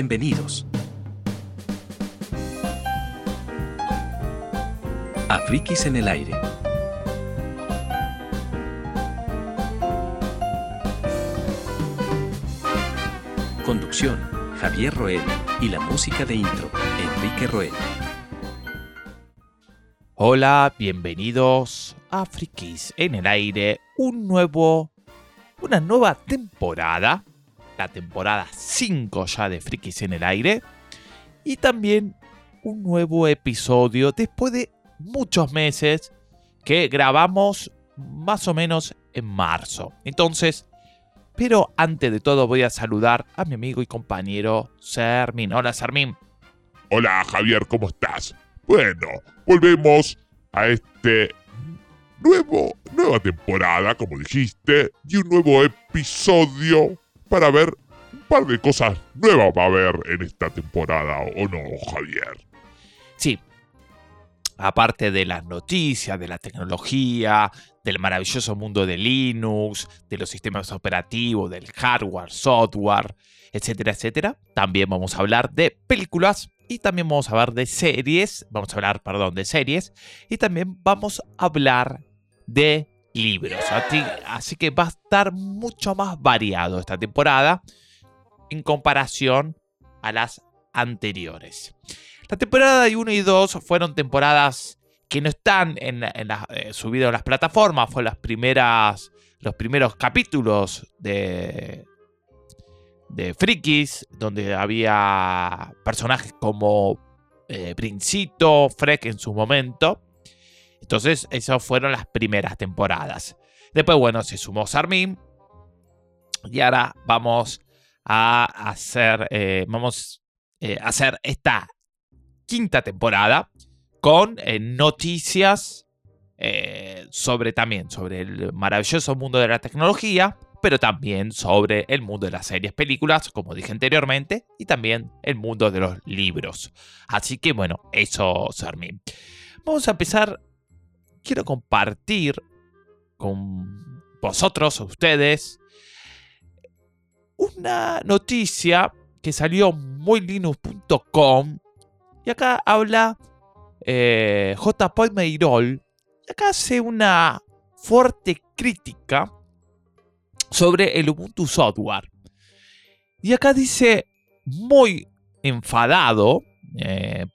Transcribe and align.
Bienvenidos. 0.00 0.64
A 5.28 5.40
Frikis 5.40 5.86
en 5.86 5.96
el 5.96 6.06
aire. 6.06 6.34
Conducción, 13.66 14.20
Javier 14.60 14.94
Roel 14.94 15.20
y 15.60 15.68
la 15.68 15.80
música 15.80 16.24
de 16.24 16.36
intro, 16.36 16.70
Enrique 17.16 17.48
Roel. 17.48 17.72
Hola, 20.14 20.72
bienvenidos 20.78 21.96
a 22.10 22.24
Frikis 22.24 22.94
en 22.96 23.16
el 23.16 23.26
aire, 23.26 23.80
un 23.96 24.28
nuevo, 24.28 24.92
una 25.60 25.80
nueva 25.80 26.14
temporada, 26.14 27.24
la 27.78 27.88
temporada 27.88 28.46
5 28.50 29.26
ya 29.26 29.48
de 29.48 29.60
Frikis 29.60 30.02
en 30.02 30.12
el 30.12 30.24
aire, 30.24 30.62
y 31.44 31.56
también 31.56 32.16
un 32.62 32.82
nuevo 32.82 33.28
episodio 33.28 34.12
después 34.12 34.52
de 34.52 34.70
muchos 34.98 35.52
meses 35.52 36.12
que 36.64 36.88
grabamos 36.88 37.70
más 37.96 38.48
o 38.48 38.54
menos 38.54 38.94
en 39.12 39.24
marzo. 39.24 39.92
Entonces, 40.04 40.66
pero 41.36 41.72
antes 41.76 42.10
de 42.10 42.20
todo 42.20 42.48
voy 42.48 42.62
a 42.62 42.70
saludar 42.70 43.26
a 43.36 43.44
mi 43.44 43.54
amigo 43.54 43.80
y 43.80 43.86
compañero 43.86 44.70
Sermin. 44.80 45.52
Hola 45.52 45.72
Sermin. 45.72 46.16
Hola 46.90 47.24
Javier, 47.24 47.66
¿cómo 47.66 47.88
estás? 47.88 48.34
Bueno, 48.66 49.06
volvemos 49.46 50.18
a 50.52 50.66
este 50.66 51.30
nuevo, 52.20 52.76
nueva 52.92 53.20
temporada, 53.20 53.94
como 53.94 54.18
dijiste, 54.18 54.90
y 55.06 55.16
un 55.16 55.28
nuevo 55.28 55.62
episodio 55.62 56.98
para 57.28 57.50
ver 57.50 57.74
un 58.12 58.20
par 58.28 58.46
de 58.46 58.58
cosas 58.58 58.98
nuevas 59.14 59.52
va 59.56 59.64
a 59.64 59.66
haber 59.66 60.00
en 60.06 60.22
esta 60.22 60.50
temporada, 60.50 61.20
¿o 61.36 61.48
no, 61.48 61.62
Javier? 61.90 62.38
Sí, 63.16 63.38
aparte 64.58 65.10
de 65.10 65.24
las 65.24 65.44
noticias, 65.44 66.18
de 66.18 66.28
la 66.28 66.38
tecnología, 66.38 67.50
del 67.84 67.98
maravilloso 67.98 68.56
mundo 68.56 68.84
de 68.84 68.98
Linux, 68.98 69.88
de 70.08 70.18
los 70.18 70.28
sistemas 70.28 70.72
operativos, 70.72 71.50
del 71.50 71.70
hardware, 71.72 72.30
software, 72.30 73.14
etcétera, 73.52 73.92
etcétera. 73.92 74.38
También 74.54 74.88
vamos 74.90 75.14
a 75.14 75.20
hablar 75.20 75.50
de 75.52 75.78
películas 75.86 76.50
y 76.68 76.80
también 76.80 77.08
vamos 77.08 77.28
a 77.28 77.32
hablar 77.32 77.54
de 77.54 77.66
series, 77.66 78.46
vamos 78.50 78.72
a 78.72 78.76
hablar, 78.76 79.02
perdón, 79.02 79.34
de 79.34 79.44
series 79.44 79.92
y 80.28 80.36
también 80.36 80.82
vamos 80.82 81.22
a 81.38 81.46
hablar 81.46 82.00
de 82.46 82.88
libros. 83.18 83.60
Así 84.26 84.56
que 84.56 84.70
va 84.70 84.84
a 84.84 84.88
estar 84.88 85.32
mucho 85.32 85.94
más 85.94 86.20
variado 86.20 86.78
esta 86.78 86.96
temporada 86.96 87.62
en 88.50 88.62
comparación 88.62 89.56
a 90.02 90.12
las 90.12 90.42
anteriores. 90.72 91.74
La 92.28 92.36
temporada 92.36 92.86
1 92.94 93.10
y 93.12 93.20
2 93.22 93.58
fueron 93.66 93.94
temporadas 93.94 94.78
que 95.08 95.20
no 95.20 95.28
están 95.28 95.76
en, 95.78 96.04
en 96.04 96.28
eh, 96.50 96.72
subidas 96.72 97.08
a 97.08 97.12
las 97.12 97.22
plataformas, 97.22 97.90
fue 97.90 98.02
las 98.02 98.16
primeras, 98.16 99.10
los 99.40 99.54
primeros 99.54 99.96
capítulos 99.96 100.86
de, 100.98 101.86
de 103.08 103.34
Frikis, 103.34 104.06
donde 104.10 104.54
había 104.54 105.72
personajes 105.84 106.34
como 106.38 106.98
eh, 107.48 107.74
Freck 108.76 109.06
en 109.06 109.18
su 109.18 109.32
momento. 109.32 110.02
Entonces, 110.88 111.28
esas 111.30 111.62
fueron 111.62 111.92
las 111.92 112.06
primeras 112.06 112.56
temporadas. 112.56 113.36
Después, 113.74 113.98
bueno, 113.98 114.22
se 114.22 114.38
sumó 114.38 114.66
Sarmin. 114.66 115.18
Y 116.50 116.60
ahora 116.60 116.94
vamos 117.04 117.60
a 118.06 118.46
hacer, 118.70 119.28
eh, 119.30 119.66
vamos 119.68 120.22
a 120.62 120.88
hacer 120.88 121.20
esta 121.22 121.68
quinta 122.46 122.80
temporada 122.80 123.50
con 124.00 124.36
eh, 124.38 124.58
noticias 124.60 125.86
eh, 126.38 127.06
sobre 127.10 127.52
también 127.52 127.90
sobre 127.90 128.22
el 128.22 128.54
maravilloso 128.54 129.14
mundo 129.14 129.38
de 129.40 129.48
la 129.48 129.58
tecnología, 129.58 130.38
pero 130.62 130.78
también 130.78 131.32
sobre 131.32 131.84
el 131.88 132.00
mundo 132.00 132.24
de 132.24 132.30
las 132.32 132.46
series, 132.46 132.72
películas, 132.72 133.28
como 133.28 133.54
dije 133.54 133.72
anteriormente, 133.72 134.46
y 134.58 134.64
también 134.64 135.12
el 135.22 135.34
mundo 135.34 135.70
de 135.70 135.80
los 135.80 135.98
libros. 136.06 136.72
Así 137.08 137.36
que 137.36 137.52
bueno, 137.52 137.76
eso, 137.92 138.48
Sarmi. 138.52 139.02
Vamos 139.66 139.86
a 139.86 139.90
empezar. 139.90 140.40
Quiero 141.28 141.44
compartir 141.44 142.42
con 143.18 144.02
vosotros, 144.22 144.80
ustedes, 144.80 145.60
una 147.36 148.00
noticia 148.02 148.90
que 149.20 149.30
salió 149.34 149.72
muylinux.com 149.72 151.58
y 152.24 152.30
acá 152.30 152.62
habla 152.64 153.18
eh, 153.84 154.54
J. 154.56 154.94
Y 155.20 155.38
acá 156.30 156.48
hace 156.48 156.80
una 156.80 157.42
fuerte 157.76 158.40
crítica 158.56 159.30
sobre 160.50 160.98
el 160.98 161.10
Ubuntu 161.10 161.46
Software. 161.46 162.10
Y 163.20 163.34
acá 163.34 163.52
dice, 163.52 164.06
muy 164.46 165.06
enfadado, 165.42 166.40
eh, 166.78 167.26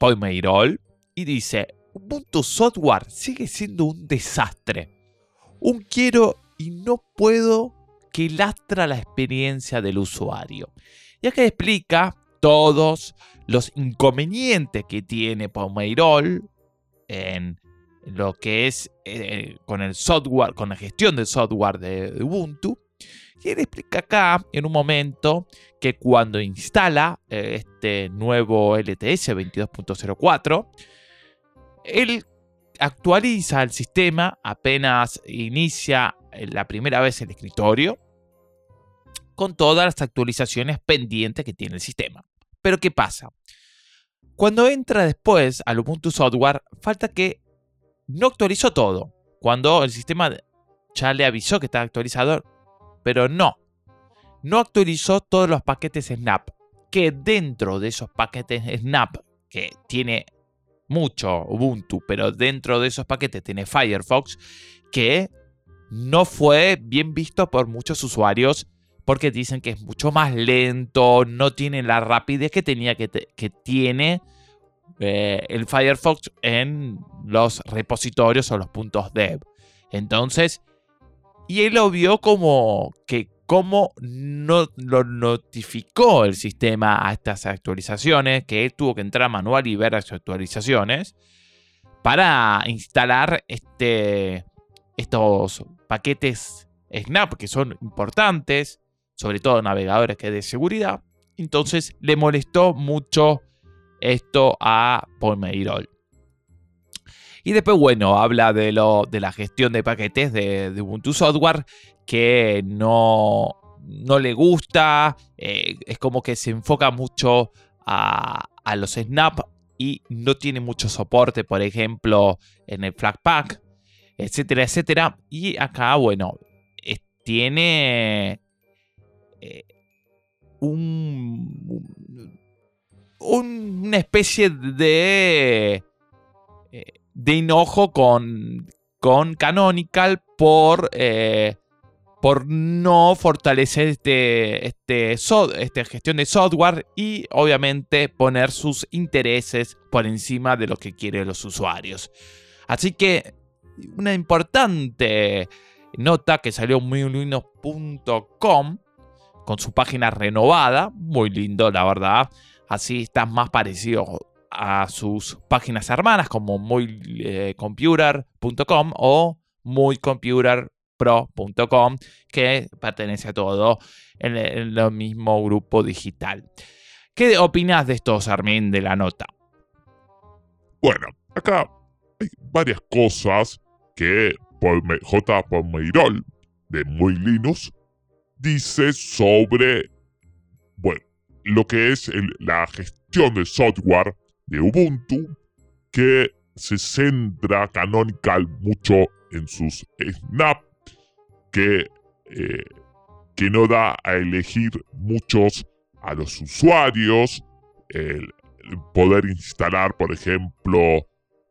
y 1.13 1.25
dice, 1.25 1.67
Ubuntu 1.93 2.43
Software 2.43 3.09
sigue 3.09 3.47
siendo 3.47 3.85
un 3.85 4.07
desastre. 4.07 4.89
Un 5.59 5.81
quiero 5.81 6.35
y 6.57 6.71
no 6.71 7.03
puedo 7.15 7.73
que 8.11 8.29
lastra 8.29 8.87
la 8.87 8.97
experiencia 8.97 9.81
del 9.81 9.97
usuario. 9.97 10.71
Y 11.21 11.27
acá 11.27 11.43
explica 11.43 12.15
todos 12.39 13.15
los 13.47 13.71
inconvenientes 13.75 14.83
que 14.87 15.01
tiene 15.01 15.49
Palmeirol 15.49 16.49
en 17.07 17.59
lo 18.05 18.33
que 18.33 18.67
es 18.67 18.91
eh, 19.05 19.57
con 19.65 19.81
el 19.81 19.95
software, 19.95 20.53
con 20.53 20.69
la 20.69 20.75
gestión 20.75 21.15
del 21.15 21.25
software 21.25 21.79
de, 21.79 22.23
Ubuntu. 22.23 22.77
Y 23.43 23.49
él 23.49 23.59
explica 23.59 23.99
acá 23.99 24.45
en 24.53 24.65
un 24.65 24.71
momento 24.71 25.47
que 25.79 25.97
cuando 25.97 26.39
instala 26.39 27.19
eh, 27.29 27.55
este 27.55 28.09
nuevo 28.09 28.77
LTS 28.77 29.29
22.04, 29.29 30.67
él 31.83 32.25
actualiza 32.79 33.63
el 33.63 33.71
sistema 33.71 34.39
apenas 34.43 35.21
inicia 35.25 36.15
la 36.51 36.67
primera 36.67 36.99
vez 36.99 37.21
el 37.21 37.31
escritorio 37.31 37.99
con 39.35 39.55
todas 39.55 39.85
las 39.85 40.01
actualizaciones 40.01 40.79
pendientes 40.79 41.45
que 41.45 41.53
tiene 41.53 41.75
el 41.75 41.81
sistema. 41.81 42.25
Pero 42.61 42.77
¿qué 42.77 42.91
pasa? 42.91 43.29
Cuando 44.35 44.67
entra 44.67 45.05
después 45.05 45.61
al 45.65 45.79
Ubuntu 45.79 46.11
Software, 46.11 46.63
falta 46.81 47.07
que 47.07 47.41
no 48.07 48.27
actualizó 48.27 48.73
todo. 48.73 49.13
Cuando 49.39 49.83
el 49.83 49.91
sistema 49.91 50.31
ya 50.95 51.13
le 51.13 51.25
avisó 51.25 51.59
que 51.59 51.67
estaba 51.67 51.83
actualizado, 51.83 52.43
pero 53.03 53.27
no. 53.27 53.57
No 54.41 54.59
actualizó 54.59 55.19
todos 55.19 55.49
los 55.49 55.61
paquetes 55.61 56.07
Snap. 56.07 56.49
Que 56.89 57.11
dentro 57.11 57.79
de 57.79 57.89
esos 57.89 58.09
paquetes 58.11 58.63
Snap, 58.79 59.17
que 59.49 59.71
tiene 59.87 60.25
mucho 60.87 61.45
Ubuntu, 61.45 62.01
pero 62.07 62.31
dentro 62.31 62.79
de 62.79 62.87
esos 62.87 63.05
paquetes 63.05 63.43
tiene 63.43 63.65
Firefox, 63.65 64.37
que 64.91 65.29
no 65.89 66.25
fue 66.25 66.77
bien 66.81 67.13
visto 67.13 67.49
por 67.49 67.67
muchos 67.67 68.03
usuarios 68.03 68.67
porque 69.05 69.31
dicen 69.31 69.61
que 69.61 69.71
es 69.71 69.81
mucho 69.81 70.11
más 70.11 70.33
lento, 70.33 71.25
no 71.25 71.53
tiene 71.53 71.83
la 71.83 71.99
rapidez 71.99 72.51
que 72.51 72.63
tenía 72.63 72.95
que, 72.95 73.09
tiene 73.63 74.21
eh, 74.99 75.45
el 75.49 75.65
Firefox 75.65 76.31
en 76.41 76.99
los 77.25 77.59
repositorios 77.65 78.49
o 78.51 78.57
los 78.57 78.69
puntos 78.69 79.13
dev. 79.13 79.41
Entonces, 79.91 80.61
y 81.47 81.63
él 81.63 81.73
lo 81.73 81.89
vio 81.89 82.19
como 82.19 82.93
que 83.05 83.29
como 83.45 83.93
no 84.01 84.67
lo 84.77 85.03
notificó 85.03 86.25
el 86.25 86.35
sistema 86.35 87.07
a 87.07 87.13
estas 87.13 87.45
actualizaciones, 87.45 88.45
que 88.45 88.65
él 88.65 88.73
tuvo 88.73 88.95
que 88.95 89.01
entrar 89.01 89.29
manual 89.29 89.67
y 89.67 89.75
ver 89.75 89.93
las 89.93 90.11
actualizaciones 90.11 91.15
para 92.03 92.63
instalar 92.67 93.43
este, 93.47 94.45
estos 94.97 95.63
paquetes 95.87 96.67
Snap 96.91 97.33
que 97.33 97.47
son 97.47 97.77
importantes 97.81 98.79
sobre 99.15 99.39
todo 99.39 99.61
navegadores 99.61 100.17
que 100.17 100.31
de 100.31 100.41
seguridad. 100.41 101.01
Entonces 101.37 101.95
le 101.99 102.15
molestó 102.15 102.73
mucho 102.73 103.41
esto 104.01 104.57
a 104.59 105.07
Meirol. 105.37 105.89
Y 107.45 107.51
después, 107.51 107.77
bueno, 107.77 108.19
habla 108.19 108.53
de, 108.53 108.71
lo, 108.71 109.03
de 109.09 109.19
la 109.19 109.31
gestión 109.31 109.73
de 109.73 109.83
paquetes 109.83 110.31
de, 110.31 110.73
Ubuntu 110.81 111.13
Software 111.13 111.65
que 112.05 112.61
no, 112.65 113.79
no 113.81 114.19
le 114.19 114.33
gusta. 114.33 115.17
Eh, 115.37 115.75
es 115.85 115.97
como 115.97 116.21
que 116.21 116.35
se 116.35 116.51
enfoca 116.51 116.91
mucho 116.91 117.51
a, 117.85 118.45
a, 118.63 118.75
los 118.75 118.93
Snap 118.93 119.39
y 119.77 120.01
no 120.09 120.35
tiene 120.35 120.59
mucho 120.59 120.89
soporte, 120.89 121.43
por 121.43 121.61
ejemplo, 121.61 122.39
en 122.67 122.83
el 122.83 122.93
Flatpak, 122.93 123.61
etcétera, 124.17 124.63
etcétera. 124.63 125.17
Y 125.29 125.57
acá, 125.57 125.95
bueno, 125.95 126.37
tiene 127.23 128.41
eh, 129.41 129.63
un, 130.59 131.89
una 133.19 133.97
especie 133.97 134.49
de, 134.49 135.83
eh, 136.71 136.85
de 137.13 137.37
enojo 137.37 137.91
con, 137.91 138.67
con 138.99 139.35
Canonical 139.35 140.21
por, 140.37 140.89
por 142.23 142.47
no 142.47 143.13
fortalecer 143.15 143.89
este, 143.89 144.65
este, 144.65 145.11
esta 145.11 145.83
gestión 145.83 146.15
de 146.15 146.25
software 146.25 146.87
y 146.95 147.25
obviamente 147.31 148.07
poner 148.07 148.51
sus 148.51 148.87
intereses 148.91 149.77
por 149.91 150.07
encima 150.07 150.55
de 150.55 150.67
lo 150.67 150.77
que 150.77 150.95
quieren 150.95 151.27
los 151.27 151.43
usuarios. 151.43 152.09
Así 152.65 152.93
que 152.93 153.35
una 153.97 154.13
importante 154.13 155.49
nota 155.97 156.37
que 156.37 156.53
salió 156.53 156.79
muylinux.com 156.79 158.77
con 159.45 159.59
su 159.59 159.73
página 159.73 160.09
renovada, 160.09 160.91
muy 160.93 161.29
lindo 161.29 161.69
la 161.71 161.83
verdad, 161.83 162.29
así 162.69 163.01
está 163.01 163.25
más 163.25 163.49
parecido 163.49 164.05
a 164.49 164.87
sus 164.87 165.39
páginas 165.49 165.89
hermanas 165.89 166.29
como 166.29 166.57
muycomputer.com 166.57 168.87
eh, 168.87 168.93
o 168.95 169.37
muycomputerpro.com 171.03 171.97
que 172.31 172.67
pertenece 172.79 173.29
a 173.29 173.33
todo 173.33 173.79
en 174.19 174.37
el, 174.37 174.91
mismo 174.91 175.43
grupo 175.43 175.83
digital. 175.83 176.49
¿Qué 177.13 177.37
opinas 177.37 177.87
de 177.87 177.93
esto, 177.93 178.19
Sarmín, 178.21 178.71
de 178.71 178.81
la 178.81 178.95
nota? 178.95 179.25
Bueno, 180.81 181.07
acá 181.35 181.69
hay 182.19 182.27
varias 182.51 182.79
cosas 182.89 183.59
que 183.95 184.33
J. 184.61 185.43
Palmeirol 185.43 186.25
de 186.69 186.83
Muy 186.85 187.15
Linux 187.15 187.71
dice 188.37 188.93
sobre 188.93 189.89
bueno, 190.77 191.01
lo 191.43 191.65
que 191.65 191.91
es 191.91 192.11
la 192.39 192.65
gestión 192.67 193.33
de 193.33 193.45
software 193.45 194.15
de 194.47 194.59
Ubuntu 194.59 195.37
que 195.91 196.31
se 196.55 196.77
centra 196.77 197.67
Canonical 197.69 198.47
mucho 198.59 199.05
en 199.31 199.47
sus 199.47 199.85
snap 199.99 200.61
que, 201.53 201.87
eh, 202.31 202.65
que 203.35 203.49
no 203.49 203.67
da 203.67 203.95
a 204.03 204.15
elegir 204.15 204.71
muchos 204.91 205.65
a 206.01 206.13
los 206.13 206.41
usuarios 206.41 207.41
el 207.89 208.27
poder 208.93 209.25
instalar 209.25 209.95
por 209.95 210.11
ejemplo 210.11 211.07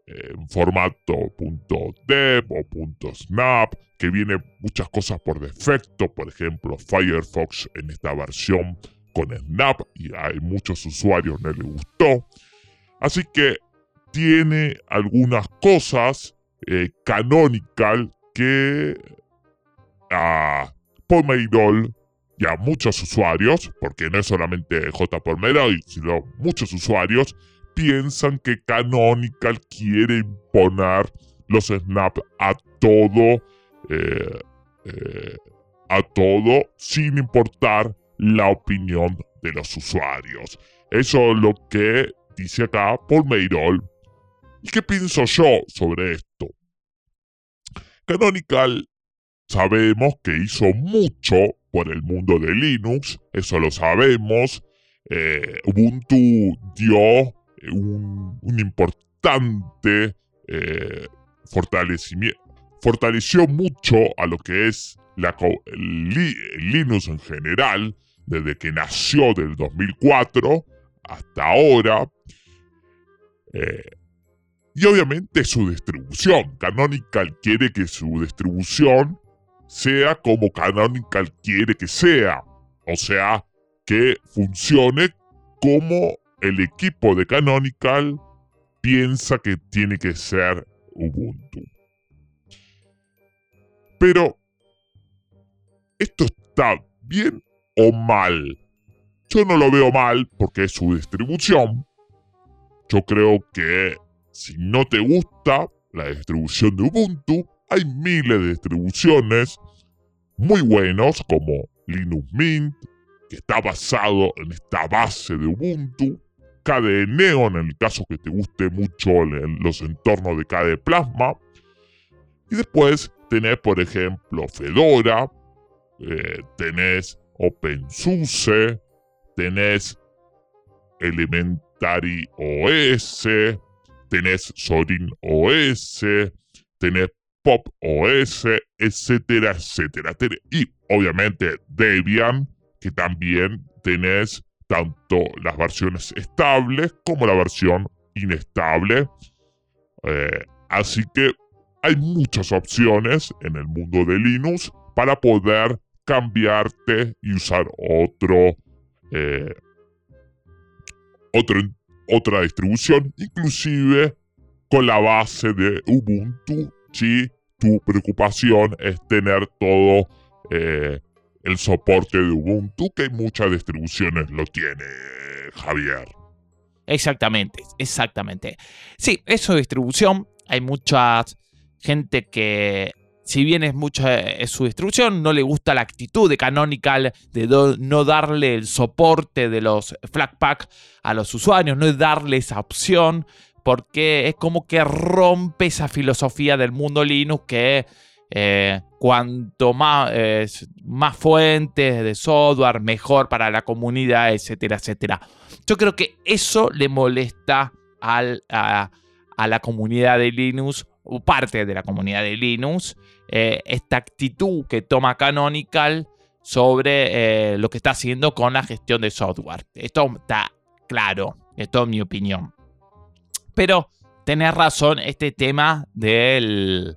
en 0.06 0.48
formato 0.48 1.14
.dev 2.06 2.44
o 2.50 3.14
.snap, 3.14 3.74
que 3.98 4.10
viene 4.10 4.36
muchas 4.58 4.88
cosas 4.88 5.20
por 5.20 5.40
defecto, 5.40 6.12
por 6.12 6.28
ejemplo 6.28 6.76
Firefox 6.76 7.70
en 7.74 7.90
esta 7.90 8.14
versión 8.14 8.78
con 9.12 9.36
Snap 9.36 9.80
y 9.94 10.14
hay 10.14 10.40
muchos 10.40 10.84
usuarios 10.86 11.40
no 11.40 11.52
le 11.52 11.62
gustó. 11.62 12.26
Así 13.00 13.22
que 13.32 13.56
tiene 14.10 14.76
algunas 14.88 15.46
cosas 15.60 16.34
eh, 16.66 16.90
canonical 17.04 18.14
que 18.34 18.96
a 20.12 20.72
Pomeirol 21.06 21.94
y 22.38 22.46
a 22.46 22.56
muchos 22.56 23.02
usuarios, 23.02 23.70
porque 23.80 24.10
no 24.10 24.18
es 24.18 24.26
solamente 24.26 24.90
J. 24.90 25.20
Pomeirol, 25.20 25.80
sino 25.86 26.24
muchos 26.38 26.72
usuarios, 26.72 27.36
piensan 27.74 28.38
que 28.38 28.62
Canonical 28.64 29.60
quiere 29.68 30.18
imponer 30.18 31.12
los 31.48 31.66
snaps 31.66 32.20
a 32.38 32.54
todo, 32.80 33.42
eh, 33.88 34.40
eh, 34.84 35.36
a 35.88 36.02
todo, 36.02 36.64
sin 36.76 37.18
importar 37.18 37.94
la 38.18 38.48
opinión 38.48 39.18
de 39.42 39.52
los 39.52 39.76
usuarios. 39.76 40.58
Eso 40.90 41.32
es 41.32 41.38
lo 41.38 41.54
que 41.70 42.10
dice 42.36 42.64
acá 42.64 42.98
Paul 43.08 43.26
Meirol. 43.26 43.82
¿Y 44.62 44.68
qué 44.68 44.82
pienso 44.82 45.24
yo 45.24 45.60
sobre 45.66 46.12
esto? 46.12 46.48
Canonical 48.04 48.88
sabemos 49.52 50.14
que 50.22 50.36
hizo 50.36 50.72
mucho 50.74 51.36
por 51.70 51.90
el 51.90 52.02
mundo 52.02 52.38
de 52.38 52.54
Linux, 52.54 53.18
eso 53.32 53.58
lo 53.58 53.70
sabemos. 53.70 54.62
Eh, 55.10 55.58
Ubuntu 55.66 56.16
dio 56.74 57.34
un, 57.72 58.58
importante 58.58 60.16
eh, 60.48 61.06
fortalecimiento. 61.46 62.40
Fortaleció 62.80 63.46
mucho 63.46 63.96
a 64.16 64.26
lo 64.26 64.38
que 64.38 64.68
es 64.68 64.98
la, 65.16 65.36
Linux 66.58 67.08
en 67.08 67.18
general, 67.18 67.94
desde 68.26 68.56
que 68.56 68.72
nació 68.72 69.34
del 69.34 69.54
2004 69.56 70.64
hasta 71.04 71.44
ahora. 71.44 72.10
Eh, 73.52 73.84
y 74.74 74.86
obviamente 74.86 75.44
su 75.44 75.68
distribución. 75.68 76.56
Canonical 76.56 77.38
quiere 77.40 77.70
que 77.70 77.86
su 77.86 78.20
distribución 78.20 79.18
sea 79.72 80.14
como 80.14 80.52
Canonical 80.52 81.32
quiere 81.42 81.74
que 81.74 81.88
sea. 81.88 82.44
O 82.86 82.94
sea, 82.94 83.42
que 83.86 84.16
funcione 84.22 85.14
como 85.62 86.18
el 86.42 86.60
equipo 86.60 87.14
de 87.14 87.26
Canonical 87.26 88.20
piensa 88.82 89.38
que 89.38 89.56
tiene 89.56 89.96
que 89.96 90.14
ser 90.14 90.66
Ubuntu. 90.94 91.62
Pero, 93.98 94.38
¿esto 95.98 96.24
está 96.24 96.74
bien 97.00 97.42
o 97.74 97.92
mal? 97.92 98.58
Yo 99.30 99.46
no 99.46 99.56
lo 99.56 99.70
veo 99.70 99.90
mal 99.90 100.28
porque 100.36 100.64
es 100.64 100.72
su 100.72 100.94
distribución. 100.94 101.86
Yo 102.90 103.02
creo 103.06 103.38
que 103.54 103.96
si 104.32 104.54
no 104.58 104.84
te 104.84 104.98
gusta 104.98 105.66
la 105.94 106.10
distribución 106.10 106.76
de 106.76 106.82
Ubuntu, 106.82 107.51
hay 107.72 107.86
miles 107.86 108.38
de 108.38 108.48
distribuciones 108.50 109.56
muy 110.36 110.60
buenos 110.60 111.24
como 111.26 111.68
Linux 111.86 112.30
Mint, 112.32 112.74
que 113.30 113.36
está 113.36 113.62
basado 113.62 114.34
en 114.36 114.52
esta 114.52 114.86
base 114.88 115.38
de 115.38 115.46
Ubuntu, 115.46 116.20
KDE 116.64 117.06
Neon 117.06 117.56
en 117.56 117.68
el 117.68 117.76
caso 117.78 118.04
que 118.08 118.18
te 118.18 118.28
guste 118.28 118.68
mucho 118.68 119.24
los 119.24 119.80
entornos 119.80 120.36
de 120.36 120.44
KDE 120.44 120.76
Plasma. 120.78 121.34
Y 122.50 122.56
después 122.56 123.10
tenés, 123.30 123.56
por 123.56 123.80
ejemplo, 123.80 124.46
Fedora, 124.48 125.30
eh, 126.00 126.42
tenés 126.58 127.18
OpenSUSE, 127.38 128.78
tenés 129.34 129.98
Elementary 131.00 132.28
OS, 132.36 133.26
tenés 134.10 134.52
Sorin 134.54 135.10
OS, 135.22 136.04
tenés 136.78 137.08
Pop 137.42 137.68
OS, 137.80 138.46
etcétera, 138.78 139.52
etcétera. 139.52 140.16
Y 140.50 140.66
obviamente 140.88 141.56
Debian, 141.68 142.48
que 142.80 142.90
también 142.90 143.64
tenés 143.82 144.44
tanto 144.66 145.24
las 145.42 145.56
versiones 145.56 146.12
estables 146.16 146.94
como 147.04 147.26
la 147.26 147.34
versión 147.34 147.88
inestable. 148.14 149.08
Eh, 150.04 150.44
así 150.68 151.02
que 151.14 151.32
hay 151.82 151.96
muchas 151.96 152.52
opciones 152.52 153.32
en 153.42 153.56
el 153.56 153.66
mundo 153.66 154.04
de 154.04 154.18
Linux 154.18 154.70
para 154.94 155.20
poder 155.20 155.78
cambiarte 156.04 157.14
y 157.22 157.34
usar 157.34 157.66
otro, 157.76 158.56
eh, 159.10 159.54
otro 161.32 161.60
otra 162.08 162.42
distribución, 162.42 163.12
inclusive 163.16 164.14
con 164.70 164.86
la 164.86 164.98
base 164.98 165.52
de 165.52 165.82
Ubuntu, 165.86 166.72
si 166.92 167.30
tu 167.58 167.80
preocupación 167.80 168.76
es 168.78 168.96
tener 169.08 169.46
todo 169.58 170.08
eh, 170.50 171.00
el 171.42 171.58
soporte 171.58 172.18
de 172.18 172.30
Ubuntu, 172.30 172.90
que 172.94 173.08
muchas 173.08 173.50
distribuciones 173.50 174.30
lo 174.30 174.44
tiene, 174.46 174.84
Javier. 175.54 176.08
Exactamente, 176.86 177.62
exactamente. 177.78 178.56
Sí, 178.98 179.22
eso 179.26 179.52
de 179.52 179.58
distribución. 179.58 180.28
Hay 180.48 180.60
mucha 180.60 181.24
gente 181.78 182.28
que, 182.28 182.92
si 183.24 183.44
bien 183.44 183.62
es 183.62 183.74
mucha 183.74 184.20
es 184.20 184.50
su 184.50 184.64
distribución, 184.64 185.22
no 185.22 185.32
le 185.32 185.42
gusta 185.42 185.74
la 185.74 185.80
actitud 185.80 186.28
de 186.28 186.36
Canonical 186.36 187.12
de 187.32 187.76
no 187.78 188.04
darle 188.04 188.54
el 188.54 188.66
soporte 188.66 189.48
de 189.48 189.60
los 189.60 189.94
Flatpak 190.12 190.68
a 191.02 191.14
los 191.14 191.32
usuarios, 191.34 191.76
no 191.76 191.86
es 191.86 191.96
darle 191.98 192.36
esa 192.36 192.60
opción, 192.60 193.26
porque 193.62 194.28
es 194.28 194.34
como 194.34 194.66
que 194.66 194.82
rompe 194.84 195.66
esa 195.66 195.88
filosofía 195.88 196.56
del 196.56 196.72
mundo 196.72 197.04
Linux 197.04 197.44
que 197.46 197.86
eh, 198.30 198.80
cuanto 198.98 199.74
más, 199.74 200.10
más 200.84 201.16
fuentes 201.16 202.02
de 202.02 202.14
software, 202.14 202.80
mejor 202.80 203.28
para 203.28 203.50
la 203.50 203.62
comunidad, 203.62 204.32
etcétera, 204.32 204.76
etcétera. 204.76 205.20
Yo 205.66 205.76
creo 205.76 205.94
que 205.94 206.16
eso 206.24 206.70
le 206.72 206.88
molesta 206.88 207.72
al, 208.00 208.42
a, 208.48 208.90
la 209.36 209.60
comunidad 209.60 210.18
de 210.18 210.30
Linux, 210.30 210.86
o 211.04 211.20
parte 211.20 211.64
de 211.64 211.74
la 211.74 211.82
comunidad 211.82 212.22
de 212.22 212.36
Linux, 212.36 212.96
eh, 213.28 213.60
esta 213.64 213.96
actitud 213.96 214.66
que 214.66 214.82
toma 214.82 215.16
Canonical 215.16 216.08
sobre 216.42 217.52
eh, 217.54 217.58
lo 217.58 217.70
que 217.70 217.78
está 217.78 217.90
haciendo 217.90 218.34
con 218.34 218.52
la 218.52 218.62
gestión 218.62 219.00
de 219.00 219.10
software. 219.10 219.64
Esto 219.74 220.10
está 220.16 220.52
claro. 220.88 221.36
Esto 221.56 221.82
es 221.82 221.88
mi 221.88 222.00
opinión. 222.00 222.54
Pero 223.54 223.88
tenés 224.24 224.54
razón, 224.54 224.98
este 224.98 225.32
tema 225.32 225.86
del. 225.94 226.96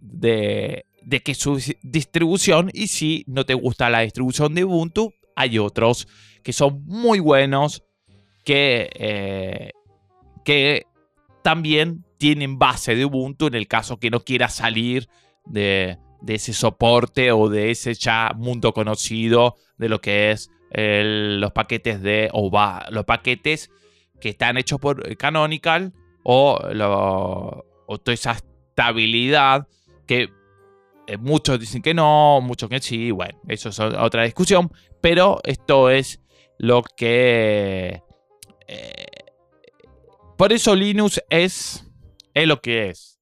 De, 0.00 0.84
de 1.02 1.20
que 1.20 1.34
su 1.34 1.62
distribución, 1.82 2.70
y 2.74 2.88
si 2.88 3.24
no 3.28 3.46
te 3.46 3.54
gusta 3.54 3.88
la 3.88 4.00
distribución 4.00 4.54
de 4.54 4.64
Ubuntu, 4.64 5.14
hay 5.36 5.58
otros 5.58 6.08
que 6.42 6.52
son 6.52 6.82
muy 6.86 7.20
buenos, 7.20 7.84
que, 8.44 8.90
eh, 8.94 9.72
que 10.44 10.86
también 11.42 12.04
tienen 12.18 12.58
base 12.58 12.96
de 12.96 13.04
Ubuntu 13.04 13.46
en 13.46 13.54
el 13.54 13.68
caso 13.68 13.98
que 13.98 14.10
no 14.10 14.20
quieras 14.20 14.54
salir 14.54 15.08
de, 15.44 15.98
ese 16.26 16.52
soporte 16.52 17.30
o 17.32 17.48
de 17.48 17.70
ese 17.70 17.94
ya 17.94 18.32
mundo 18.36 18.72
conocido 18.72 19.56
de 19.76 19.88
lo 19.88 20.00
que 20.00 20.30
es 20.30 20.50
los 20.70 21.52
paquetes 21.52 22.02
de 22.02 22.28
o 22.32 22.50
los 22.90 23.04
paquetes 23.04 23.70
que 24.20 24.30
están 24.30 24.56
hechos 24.56 24.78
por 24.80 25.16
Canonical 25.16 25.92
o, 26.22 27.64
toda 27.86 28.14
esa 28.14 28.32
estabilidad 28.32 29.66
que 30.06 30.28
eh, 31.06 31.16
muchos 31.16 31.58
dicen 31.58 31.82
que 31.82 31.94
no, 31.94 32.40
muchos 32.42 32.68
que 32.68 32.80
sí, 32.80 33.10
bueno, 33.10 33.40
eso 33.48 33.70
es 33.70 33.80
otra 33.80 34.24
discusión, 34.24 34.70
pero 35.00 35.40
esto 35.44 35.90
es 35.90 36.20
lo 36.58 36.82
que... 36.82 38.02
Eh, 38.66 39.06
por 40.36 40.52
eso 40.52 40.74
Linux 40.74 41.22
es, 41.30 41.84
es 42.34 42.46
lo 42.46 42.60
que 42.60 42.90
es. 42.90 43.18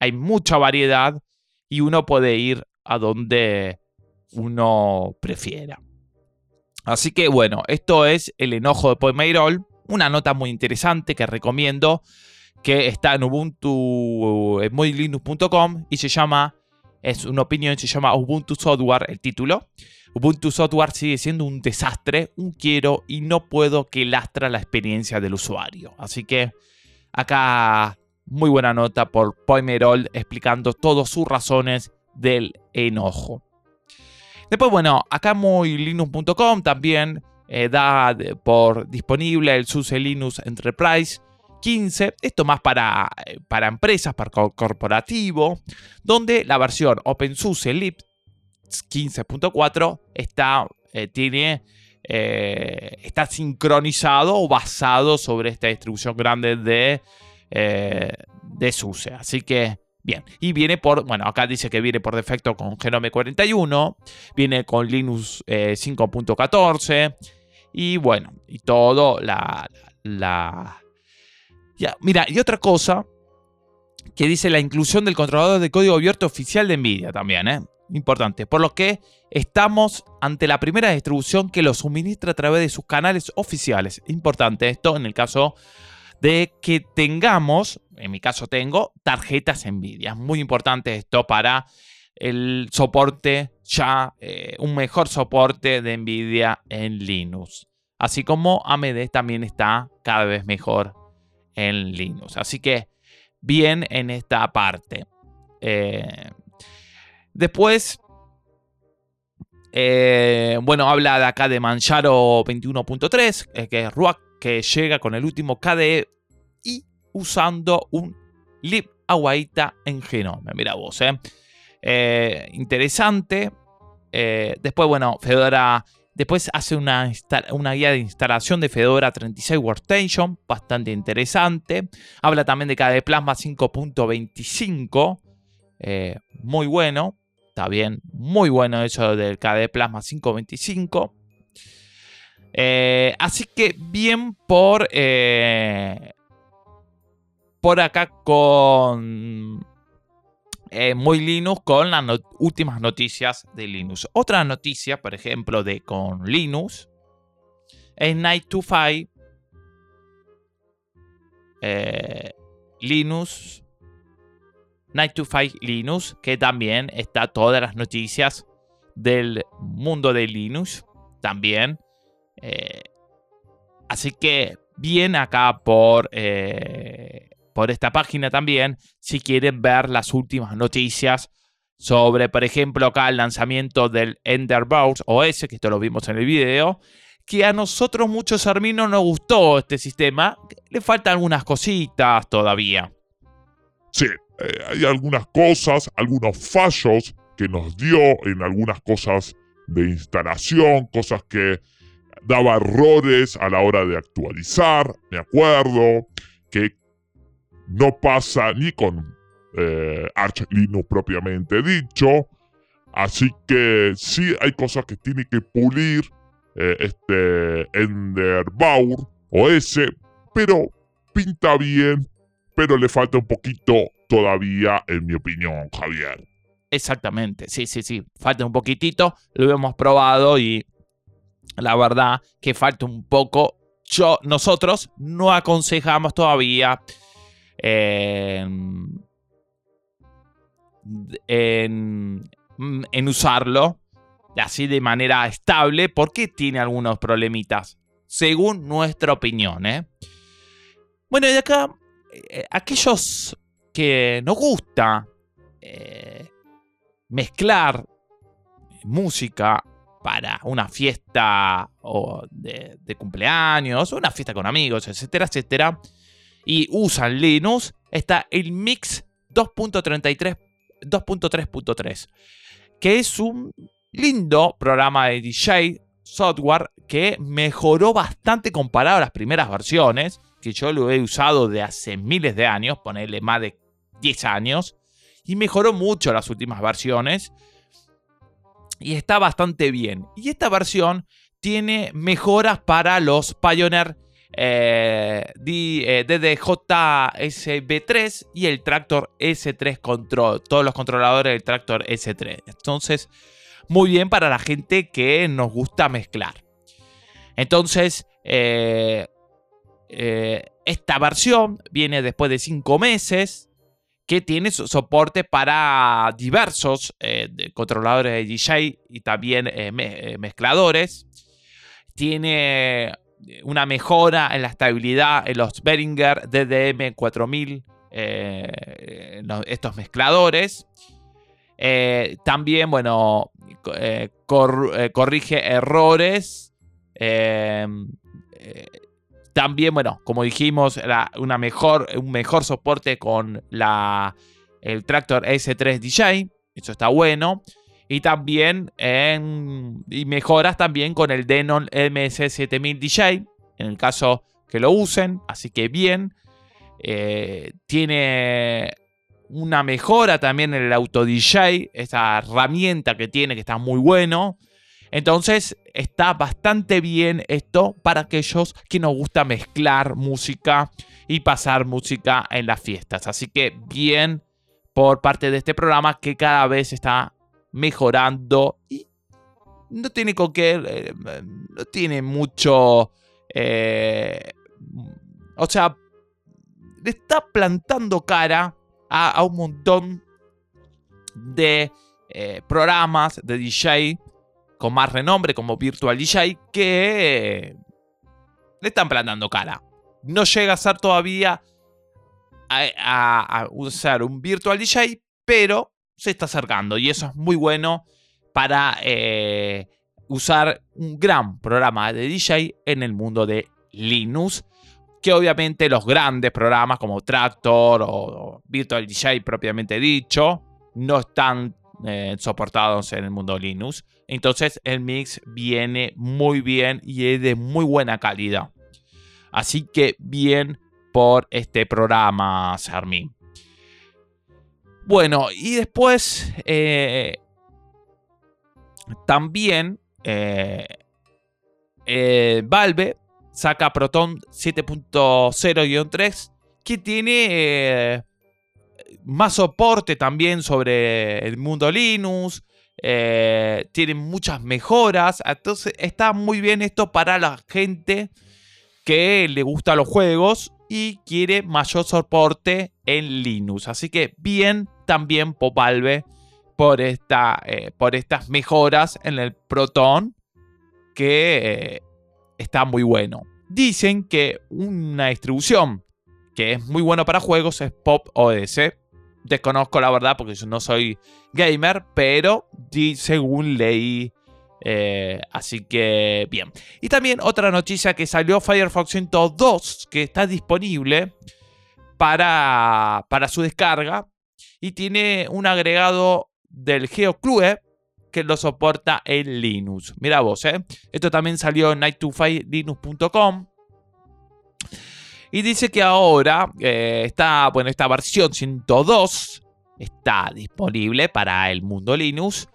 Hay 0.00 0.12
mucha 0.12 0.56
variedad 0.56 1.20
y 1.68 1.80
uno 1.80 2.06
puede 2.06 2.36
ir 2.36 2.64
a 2.84 2.98
donde 2.98 3.80
uno 4.32 5.16
prefiera. 5.20 5.80
Así 6.84 7.12
que 7.12 7.28
bueno, 7.28 7.62
esto 7.68 8.06
es 8.06 8.32
el 8.38 8.54
enojo 8.54 8.88
de 8.88 8.96
Poemairol, 8.96 9.66
una 9.88 10.08
nota 10.08 10.34
muy 10.34 10.50
interesante 10.50 11.14
que 11.14 11.26
recomiendo, 11.26 12.02
que 12.62 12.88
está 12.88 13.14
en 13.14 13.24
Ubuntu, 13.24 14.60
linux.com 14.60 15.86
y 15.90 15.96
se 15.96 16.08
llama 16.08 16.54
es 17.02 17.24
una 17.24 17.42
opinión, 17.42 17.78
se 17.78 17.86
llama 17.86 18.14
Ubuntu 18.14 18.54
Software, 18.54 19.06
el 19.08 19.20
título. 19.20 19.68
Ubuntu 20.14 20.50
Software 20.50 20.90
sigue 20.92 21.18
siendo 21.18 21.44
un 21.44 21.60
desastre, 21.60 22.32
un 22.36 22.52
quiero 22.52 23.04
y 23.06 23.20
no 23.20 23.48
puedo 23.48 23.84
que 23.84 24.04
lastra 24.04 24.48
la 24.48 24.58
experiencia 24.58 25.20
del 25.20 25.34
usuario. 25.34 25.94
Así 25.98 26.24
que 26.24 26.52
acá 27.12 27.98
muy 28.26 28.50
buena 28.50 28.74
nota 28.74 29.06
por 29.06 29.36
Poimerol 29.46 30.10
explicando 30.12 30.72
todas 30.72 31.08
sus 31.08 31.26
razones 31.26 31.92
del 32.14 32.52
enojo. 32.72 33.42
Después, 34.50 34.70
bueno, 34.70 35.02
acá 35.10 35.34
muy 35.34 35.76
linux.com 35.76 36.62
también 36.62 37.22
eh, 37.48 37.68
da 37.68 38.16
por 38.44 38.88
disponible 38.88 39.56
el 39.56 39.66
SUSE 39.66 39.98
Linux 39.98 40.40
Enterprise 40.44 41.20
15, 41.60 42.14
esto 42.22 42.44
más 42.44 42.60
para, 42.60 43.08
eh, 43.26 43.38
para 43.46 43.68
empresas, 43.68 44.14
para 44.14 44.30
corporativo, 44.30 45.60
donde 46.02 46.44
la 46.44 46.58
versión 46.58 46.98
OpenSUSE 47.04 47.74
Lib 47.74 47.96
15.4 48.90 50.00
está, 50.14 50.66
eh, 50.92 51.10
eh, 52.04 52.96
está 53.02 53.26
sincronizado 53.26 54.36
o 54.36 54.48
basado 54.48 55.18
sobre 55.18 55.50
esta 55.50 55.68
distribución 55.68 56.16
grande 56.16 56.56
de, 56.56 57.02
de 57.50 58.72
SUSE. 58.72 59.14
Así 59.14 59.40
que, 59.40 59.78
bien. 60.02 60.24
Y 60.40 60.52
viene 60.52 60.78
por, 60.78 61.04
bueno, 61.04 61.24
acá 61.26 61.46
dice 61.46 61.70
que 61.70 61.80
viene 61.80 62.00
por 62.00 62.14
defecto 62.14 62.56
con 62.56 62.78
Genome 62.78 63.10
41, 63.10 63.96
viene 64.36 64.64
con 64.64 64.86
Linux 64.86 65.42
5.14 65.46 67.14
y 67.72 67.96
bueno, 67.96 68.32
y 68.46 68.58
todo 68.58 69.20
la, 69.20 69.68
la 70.02 70.82
mira, 72.00 72.26
y 72.28 72.38
otra 72.38 72.58
cosa 72.58 73.06
que 74.14 74.26
dice 74.26 74.50
la 74.50 74.58
inclusión 74.58 75.04
del 75.04 75.14
controlador 75.14 75.60
de 75.60 75.70
código 75.70 75.94
abierto 75.94 76.26
oficial 76.26 76.66
de 76.68 76.76
Nvidia 76.76 77.12
también, 77.12 77.48
¿eh? 77.48 77.60
Importante. 77.90 78.46
Por 78.46 78.60
lo 78.60 78.74
que 78.74 79.00
estamos 79.30 80.04
ante 80.20 80.46
la 80.46 80.60
primera 80.60 80.90
distribución 80.90 81.48
que 81.48 81.62
lo 81.62 81.72
suministra 81.72 82.32
a 82.32 82.34
través 82.34 82.60
de 82.60 82.68
sus 82.68 82.84
canales 82.84 83.32
oficiales. 83.34 84.02
Importante 84.08 84.68
esto 84.68 84.96
en 84.96 85.06
el 85.06 85.14
caso 85.14 85.54
de 86.20 86.52
que 86.60 86.80
tengamos, 86.80 87.80
en 87.96 88.10
mi 88.10 88.20
caso 88.20 88.46
tengo, 88.46 88.92
tarjetas 89.02 89.64
Nvidia. 89.64 90.14
Muy 90.14 90.40
importante 90.40 90.96
esto 90.96 91.26
para 91.26 91.66
el 92.14 92.68
soporte 92.72 93.52
ya, 93.68 94.14
eh, 94.18 94.56
un 94.58 94.74
mejor 94.74 95.08
soporte 95.08 95.82
de 95.82 95.96
Nvidia 95.96 96.62
en 96.70 96.98
Linux. 96.98 97.68
Así 97.98 98.24
como 98.24 98.62
AMD 98.64 99.10
también 99.12 99.44
está 99.44 99.90
cada 100.02 100.24
vez 100.24 100.46
mejor 100.46 100.94
en 101.54 101.92
Linux. 101.92 102.36
Así 102.36 102.60
que 102.60 102.88
bien 103.40 103.84
en 103.90 104.08
esta 104.10 104.50
parte. 104.52 105.04
Eh, 105.60 106.30
después, 107.34 107.98
eh, 109.72 110.58
bueno, 110.62 110.88
habla 110.88 111.18
de 111.18 111.26
acá 111.26 111.48
de 111.48 111.60
Manjaro 111.60 112.44
21.3, 112.44 113.48
eh, 113.52 113.68
que 113.68 113.84
es 113.84 113.92
RUAC, 113.92 114.18
que 114.40 114.62
llega 114.62 114.98
con 114.98 115.14
el 115.14 115.24
último 115.24 115.60
KDE 115.60 116.08
y 116.62 116.84
usando 117.12 117.88
un 117.90 118.16
lib 118.62 118.88
aguaita 119.06 119.74
en 119.84 120.00
Genome. 120.00 120.52
Mira 120.54 120.74
vos, 120.74 121.00
eh. 121.02 121.18
Interesante. 122.52 123.52
después, 124.10 124.88
bueno, 124.88 125.18
Fedora 125.20 125.84
Después 126.18 126.50
hace 126.52 126.74
una, 126.74 127.12
una, 127.52 127.74
guía 127.74 127.92
de 127.92 127.98
instalación 127.98 128.58
de 128.58 128.68
Fedora 128.68 129.12
36 129.12 129.56
Workstation, 129.60 130.36
bastante 130.48 130.90
interesante. 130.90 131.88
Habla 132.20 132.44
también 132.44 132.66
de 132.66 132.74
KDE 132.74 133.02
Plasma 133.02 133.36
5.25, 133.36 135.20
eh, 135.78 136.16
muy 136.42 136.66
bueno. 136.66 137.16
Está 137.46 137.68
bien, 137.68 138.00
muy 138.12 138.50
bueno 138.50 138.82
eso 138.82 139.14
del 139.14 139.38
KDE 139.38 139.68
Plasma 139.68 140.00
5.25. 140.00 141.12
Eh, 142.52 143.14
así 143.20 143.44
que 143.44 143.76
bien 143.78 144.34
por, 144.34 144.88
eh, 144.90 146.14
por 147.60 147.78
acá 147.78 148.10
con 148.24 149.64
eh, 150.70 150.94
muy 150.94 151.20
Linux 151.20 151.60
con 151.64 151.90
las 151.90 152.04
últimas 152.38 152.80
noticias 152.80 153.46
de 153.54 153.66
Linux. 153.66 154.08
Otra 154.12 154.44
noticia, 154.44 155.00
por 155.00 155.14
ejemplo, 155.14 155.62
de 155.62 155.80
con 155.80 156.24
Linux 156.24 156.88
es 157.96 158.14
Night 158.14 158.46
to 158.48 158.62
Five 158.62 159.08
eh, 161.60 162.32
Linux. 162.80 163.64
Night 164.94 165.12
to 165.12 165.24
Five 165.24 165.52
Linux, 165.60 166.16
que 166.22 166.38
también 166.38 166.90
está 166.94 167.28
todas 167.28 167.60
las 167.60 167.76
noticias 167.76 168.46
del 168.94 169.44
mundo 169.60 170.12
de 170.12 170.26
Linux. 170.26 170.84
También. 171.20 171.78
Eh, 172.36 172.82
así 173.88 174.12
que 174.12 174.56
bien 174.76 175.16
acá 175.16 175.60
por 175.64 176.08
por 177.58 177.72
esta 177.72 177.90
página 177.90 178.30
también 178.30 178.78
si 179.00 179.18
quieren 179.18 179.62
ver 179.62 179.90
las 179.90 180.14
últimas 180.14 180.56
noticias 180.56 181.28
sobre, 181.76 182.28
por 182.28 182.44
ejemplo, 182.44 182.86
acá 182.86 183.08
el 183.08 183.16
lanzamiento 183.16 183.88
del 183.88 184.20
Enderbox 184.22 185.02
OS, 185.06 185.44
que 185.48 185.56
esto 185.56 185.68
lo 185.68 185.80
vimos 185.80 186.08
en 186.08 186.18
el 186.18 186.24
video, 186.24 186.78
que 187.26 187.44
a 187.44 187.52
nosotros 187.52 188.08
muchos 188.08 188.46
arminos 188.46 188.88
nos 188.88 189.02
gustó 189.02 189.58
este 189.58 189.76
sistema, 189.76 190.38
le 190.70 190.80
faltan 190.80 191.14
algunas 191.14 191.42
cositas 191.42 192.30
todavía. 192.30 192.92
Sí, 193.90 194.06
eh, 194.06 194.64
hay 194.68 194.84
algunas 194.84 195.26
cosas, 195.26 195.90
algunos 195.96 196.38
fallos 196.38 197.12
que 197.36 197.48
nos 197.48 197.76
dio 197.76 198.24
en 198.24 198.40
algunas 198.40 198.80
cosas 198.82 199.34
de 199.66 199.82
instalación, 199.82 200.86
cosas 200.92 201.24
que 201.24 201.58
daba 202.22 202.54
errores 202.54 203.36
a 203.36 203.50
la 203.50 203.62
hora 203.62 203.84
de 203.84 203.96
actualizar, 203.96 204.94
me 205.10 205.18
acuerdo, 205.18 206.06
que 206.52 206.78
no 207.68 207.96
pasa 208.00 208.52
ni 208.52 208.72
con 208.72 209.16
eh, 209.56 210.08
Arch 210.14 210.44
Linux 210.50 210.86
propiamente 210.88 211.62
dicho. 211.62 212.28
Así 212.92 213.30
que 213.46 213.92
sí 213.96 214.34
hay 214.40 214.52
cosas 214.52 214.84
que 214.86 214.96
tiene 214.96 215.26
que 215.30 215.40
pulir 215.40 216.04
eh, 216.56 216.76
este 216.80 217.68
Enderbaur 217.72 219.08
OS, 219.30 219.80
pero 220.34 220.70
pinta 221.12 221.56
bien, 221.56 222.08
pero 222.56 222.76
le 222.76 222.88
falta 222.88 223.18
un 223.18 223.26
poquito 223.26 223.74
todavía, 224.08 224.82
en 224.88 225.06
mi 225.06 225.14
opinión, 225.14 225.68
Javier. 225.70 226.26
Exactamente, 226.70 227.48
sí, 227.48 227.66
sí, 227.66 227.82
sí, 227.82 228.04
falta 228.18 228.44
un 228.44 228.52
poquitito, 228.52 229.14
lo 229.34 229.50
hemos 229.50 229.74
probado 229.74 230.38
y 230.38 230.66
la 231.56 231.76
verdad 231.76 232.20
que 232.40 232.54
falta 232.54 232.86
un 232.86 233.04
poco. 233.04 233.56
Yo, 233.84 234.18
nosotros 234.22 234.90
no 234.98 235.32
aconsejamos 235.32 236.12
todavía 236.12 236.80
en, 237.58 239.02
en, 242.92 243.08
usarlo 243.08 243.80
así 244.36 244.66
de 244.66 244.80
manera 244.80 245.26
estable 245.26 245.88
porque 245.88 246.28
tiene 246.28 246.60
algunos 246.60 246.98
problemitas. 246.98 247.76
según 248.06 248.66
nuestra 248.66 249.12
opinión. 249.12 249.66
¿eh? 249.66 249.86
Bueno, 251.10 251.28
y 251.28 251.36
acá, 251.36 251.68
eh, 252.12 252.46
aquellos 252.50 253.36
que 253.72 254.22
nos 254.24 254.36
gusta 254.36 255.06
eh, 255.60 256.26
mezclar 257.08 257.84
música 258.84 259.62
para 260.02 260.40
una 260.44 260.68
fiesta 260.68 261.68
o 261.82 262.22
de, 262.30 262.78
de 262.80 262.94
cumpleaños, 262.94 263.92
una 263.92 264.10
fiesta 264.10 264.32
con 264.32 264.46
amigos, 264.46 264.88
etcétera, 264.88 265.26
etcétera, 265.26 265.78
y 266.44 266.66
usan 266.70 267.20
Linux, 267.20 267.74
está 267.90 268.26
el 268.30 268.52
Mix 268.52 269.04
2.33 269.30 270.36
2.3.3, 270.82 272.08
que 272.80 272.98
es 272.98 273.18
un 273.18 273.52
lindo 273.92 274.56
programa 274.58 275.08
de 275.08 275.20
DJ 275.20 275.82
software 276.02 276.70
que 276.86 277.16
mejoró 277.20 277.92
bastante 277.92 278.52
comparado 278.52 278.98
a 278.98 279.00
las 279.00 279.10
primeras 279.10 279.50
versiones, 279.50 280.20
que 280.40 280.52
yo 280.52 280.72
lo 280.72 280.90
he 280.90 281.00
usado 281.00 281.48
de 281.48 281.62
hace 281.62 281.96
miles 281.96 282.34
de 282.36 282.46
años, 282.46 282.78
ponerle 282.78 283.20
más 283.20 283.40
de 283.40 283.58
10 284.00 284.24
años, 284.24 284.76
y 285.24 285.36
mejoró 285.36 285.72
mucho 285.72 286.12
las 286.12 286.30
últimas 286.30 286.62
versiones, 286.62 287.32
y 288.80 288.94
está 288.94 289.18
bastante 289.18 289.70
bien. 289.70 290.06
Y 290.16 290.30
esta 290.30 290.48
versión 290.48 291.06
tiene 291.40 291.90
mejoras 291.92 292.60
para 292.60 293.00
los 293.00 293.34
Pioneer 293.34 293.96
eh, 294.32 295.32
DDJ-SB3 295.36 297.96
eh, 297.96 298.10
y 298.34 298.46
el 298.46 298.62
Tractor 298.62 299.10
S3 299.18 299.80
Control. 299.80 300.42
Todos 300.42 300.64
los 300.64 300.74
controladores 300.74 301.32
del 301.32 301.42
Tractor 301.42 301.84
S3. 301.86 302.42
Entonces, 302.46 303.08
muy 303.68 303.90
bien 303.90 304.10
para 304.10 304.28
la 304.28 304.38
gente 304.38 304.90
que 304.90 305.26
nos 305.28 305.50
gusta 305.52 305.88
mezclar. 305.88 306.44
Entonces, 307.36 308.06
eh, 308.24 309.06
esta 309.88 310.98
versión 310.98 311.58
viene 311.70 312.02
después 312.02 312.30
de 312.30 312.38
5 312.38 312.78
meses. 312.78 313.46
Que 314.06 314.20
tiene 314.22 314.50
soporte 314.50 315.22
para 315.22 316.10
diversos 316.16 316.94
controladores 317.52 318.14
de 318.14 318.24
DJ 318.24 318.78
y 318.88 319.02
también 319.02 319.50
mezcladores. 320.18 321.06
Tiene 321.94 322.94
una 323.44 323.66
mejora 323.66 324.30
en 324.32 324.42
la 324.42 324.48
estabilidad 324.48 325.28
en 325.28 325.38
los 325.38 325.62
Behringer 325.62 326.28
DDM 326.28 326.94
4000, 326.94 327.64
eh, 327.90 329.22
estos 329.46 329.76
mezcladores. 329.76 330.66
Eh, 331.56 332.16
también, 332.24 332.70
bueno, 332.70 333.32
eh, 333.74 334.10
corrige 334.26 335.46
errores. 335.46 336.54
también, 339.32 339.74
bueno, 339.74 340.00
como 340.04 340.22
dijimos, 340.22 340.80
una 341.16 341.38
mejor, 341.38 341.88
un 341.96 342.10
mejor 342.10 342.44
soporte 342.44 342.98
con 342.98 343.42
la, 343.50 344.14
el 344.60 344.84
Tractor 344.84 345.24
S3 345.24 345.78
DJ. 345.78 346.28
Eso 346.54 346.72
está 346.72 346.88
bueno. 346.88 347.42
Y 347.88 348.00
también 348.00 348.72
en, 348.76 349.84
y 349.88 350.04
mejoras 350.04 350.56
también 350.56 350.94
con 350.94 351.10
el 351.10 351.26
Denon 351.26 351.66
MS7000 351.68 352.78
DJ, 352.78 353.24
en 353.58 353.66
el 353.66 353.78
caso 353.78 354.24
que 354.48 354.60
lo 354.60 354.70
usen, 354.70 355.20
así 355.28 355.50
que 355.50 355.68
bien. 355.68 356.14
Eh, 356.80 357.52
tiene 357.66 358.72
una 359.28 359.62
mejora 359.62 360.18
también 360.18 360.54
en 360.54 360.64
el 360.64 360.72
Auto 360.72 361.04
DJ, 361.04 361.70
esa 361.72 362.18
herramienta 362.18 362.96
que 362.96 363.08
tiene 363.08 363.34
que 363.34 363.40
está 363.40 363.58
muy 363.58 363.80
bueno. 363.80 364.38
Entonces 364.90 365.56
está 365.74 366.14
bastante 366.14 366.80
bien 366.80 367.22
esto 367.28 367.76
para 367.82 368.02
aquellos 368.02 368.54
que 368.68 368.80
nos 368.80 368.94
gusta 368.94 369.24
mezclar 369.24 369.96
música 369.96 370.70
y 371.06 371.20
pasar 371.20 371.66
música 371.66 372.24
en 372.30 372.46
las 372.46 372.60
fiestas. 372.60 373.06
Así 373.06 373.28
que 373.28 373.54
bien 373.66 374.22
por 374.72 375.00
parte 375.00 375.30
de 375.30 375.38
este 375.38 375.54
programa 375.54 375.98
que 376.00 376.16
cada 376.16 376.46
vez 376.46 376.72
está 376.72 377.14
mejorando 377.58 378.60
y 378.68 378.86
no 379.70 379.90
tiene 379.90 380.14
con 380.14 380.32
qué, 380.32 380.62
eh, 380.64 380.94
no 381.50 381.64
tiene 381.66 382.00
mucho, 382.02 382.92
eh, 383.34 384.30
o 385.36 385.46
sea, 385.46 385.76
le 386.82 386.90
está 386.90 387.26
plantando 387.32 388.00
cara 388.02 388.54
a, 388.88 389.22
un 389.24 389.36
montón 389.36 390.04
de 391.14 391.70
eh, 392.08 392.40
programas 392.48 393.20
de 393.22 393.36
DJ 393.36 393.98
con 394.56 394.72
más 394.72 394.92
renombre 394.92 395.34
como 395.34 395.56
Virtual 395.56 395.98
DJ 395.98 396.38
que 396.52 397.56
le 398.60 398.68
están 398.68 398.88
plantando 398.88 399.28
cara. 399.28 399.62
No 400.04 400.24
llega 400.24 400.52
a 400.52 400.56
ser 400.56 400.78
todavía 400.78 401.42
a 402.48 403.46
usar 403.50 404.02
un 404.02 404.22
Virtual 404.22 404.58
DJ, 404.58 405.02
pero 405.24 405.72
se 405.98 406.10
está 406.10 406.24
acercando 406.24 406.78
y 406.78 406.88
eso 406.88 407.06
es 407.06 407.14
muy 407.16 407.36
bueno 407.36 407.84
para 408.32 408.78
eh, 408.82 409.66
usar 410.08 410.62
un 410.74 410.98
gran 410.98 411.40
programa 411.40 411.92
de 411.92 412.08
DJ 412.08 412.54
en 412.64 412.82
el 412.82 412.94
mundo 412.94 413.26
de 413.26 413.48
Linux. 413.72 414.44
Que 415.02 415.12
obviamente 415.12 415.68
los 415.68 415.86
grandes 415.86 416.32
programas 416.32 416.78
como 416.78 417.00
Tractor 417.00 417.84
o 417.86 418.42
Virtual 418.46 418.86
DJ 418.86 419.20
propiamente 419.20 419.78
dicho 419.78 420.42
no 420.74 420.98
están 420.98 421.54
eh, 421.84 422.16
soportados 422.18 422.92
en 422.92 423.04
el 423.04 423.10
mundo 423.10 423.38
Linux. 423.38 423.84
Entonces 424.06 424.60
el 424.64 424.80
mix 424.80 425.20
viene 425.26 425.92
muy 425.96 426.40
bien 426.40 426.80
y 426.84 427.06
es 427.06 427.20
de 427.20 427.34
muy 427.34 427.64
buena 427.64 427.98
calidad. 427.98 428.50
Así 429.30 429.66
que 429.72 429.94
bien 429.98 430.58
por 430.92 431.28
este 431.30 431.66
programa, 431.66 432.56
Sarmin. 432.58 433.17
Bueno, 434.88 435.28
y 435.30 435.54
después 435.56 436.32
eh, 436.46 437.18
también 439.06 439.78
eh, 440.02 440.66
eh, 441.84 442.42
Valve 442.46 442.96
saca 443.30 443.70
Proton 443.74 444.18
7.0-3 444.32 446.32
que 446.64 446.78
tiene 446.78 448.02
más 449.04 449.34
soporte 449.34 449.96
también 449.96 450.42
sobre 450.42 451.18
el 451.18 451.36
mundo 451.36 451.70
Linux. 451.70 452.42
tiene 452.80 453.94
muchas 453.94 454.40
mejoras. 454.40 455.22
Entonces 455.22 455.74
está 455.76 456.14
muy 456.14 456.40
bien 456.40 456.62
esto 456.62 456.92
para 456.92 457.18
la 457.18 457.38
gente 457.46 458.08
que 458.86 459.26
le 459.28 459.42
gusta 459.42 459.76
los 459.76 459.86
juegos 459.86 460.54
y 460.70 460.96
quiere 461.04 461.42
mayor 461.42 461.84
soporte 461.84 462.72
en 462.86 463.22
Linux. 463.22 463.68
Así 463.68 463.90
que 463.90 464.14
bien 464.16 464.66
también 464.88 465.34
por 465.34 465.52
Valve 465.52 466.02
por, 466.56 466.80
esta, 466.80 467.40
eh, 467.46 467.70
por 467.76 467.94
estas 467.94 468.30
mejoras 468.30 468.98
en 469.04 469.18
el 469.18 469.34
Proton 469.34 470.16
que 470.94 471.76
eh, 471.76 471.82
está 472.38 472.64
muy 472.64 472.82
bueno. 472.82 473.22
Dicen 473.50 474.02
que 474.02 474.40
una 474.48 475.08
distribución 475.08 475.84
que 476.34 476.54
es 476.54 476.66
muy 476.66 476.82
buena 476.82 477.04
para 477.04 477.20
juegos 477.20 477.60
es 477.60 477.70
Pop 477.70 478.08
OS. 478.14 478.60
Desconozco 479.24 479.80
la 479.80 479.90
verdad 479.90 480.16
porque 480.16 480.34
yo 480.34 480.46
no 480.46 480.58
soy 480.58 480.98
gamer, 481.34 481.84
pero 481.94 482.48
según 482.96 483.58
leí 483.58 484.12
eh, 484.64 485.20
así 485.30 485.64
que 485.64 486.26
bien. 486.30 486.50
Y 486.80 486.88
también 486.88 487.20
otra 487.22 487.50
noticia 487.50 487.94
que 487.94 488.06
salió 488.06 488.40
Firefox 488.40 488.90
102 488.90 489.86
que 489.90 490.02
está 490.02 490.26
disponible 490.26 491.12
para, 491.98 493.04
para 493.08 493.28
su 493.28 493.42
descarga 493.42 494.08
y 494.60 494.72
tiene 494.72 495.26
un 495.30 495.46
agregado 495.46 496.30
del 496.48 496.88
GeoClue 496.88 497.60
que 498.10 498.24
lo 498.24 498.36
soporta 498.36 499.02
en 499.04 499.40
Linux. 499.40 499.94
Mira 499.98 500.20
vos, 500.20 500.44
¿eh? 500.44 500.64
Esto 500.92 501.10
también 501.10 501.38
salió 501.38 501.72
en 501.72 501.80
night2filinux.com. 501.80 503.46
Y 505.30 505.42
dice 505.42 505.70
que 505.70 505.82
ahora 505.82 506.50
eh, 506.58 507.02
está, 507.04 507.50
bueno, 507.52 507.68
esta 507.68 507.86
versión 507.86 508.32
102 508.32 509.42
está 509.78 510.30
disponible 510.34 511.08
para 511.08 511.50
el 511.50 511.62
mundo 511.62 511.96
Linux. 511.96 512.48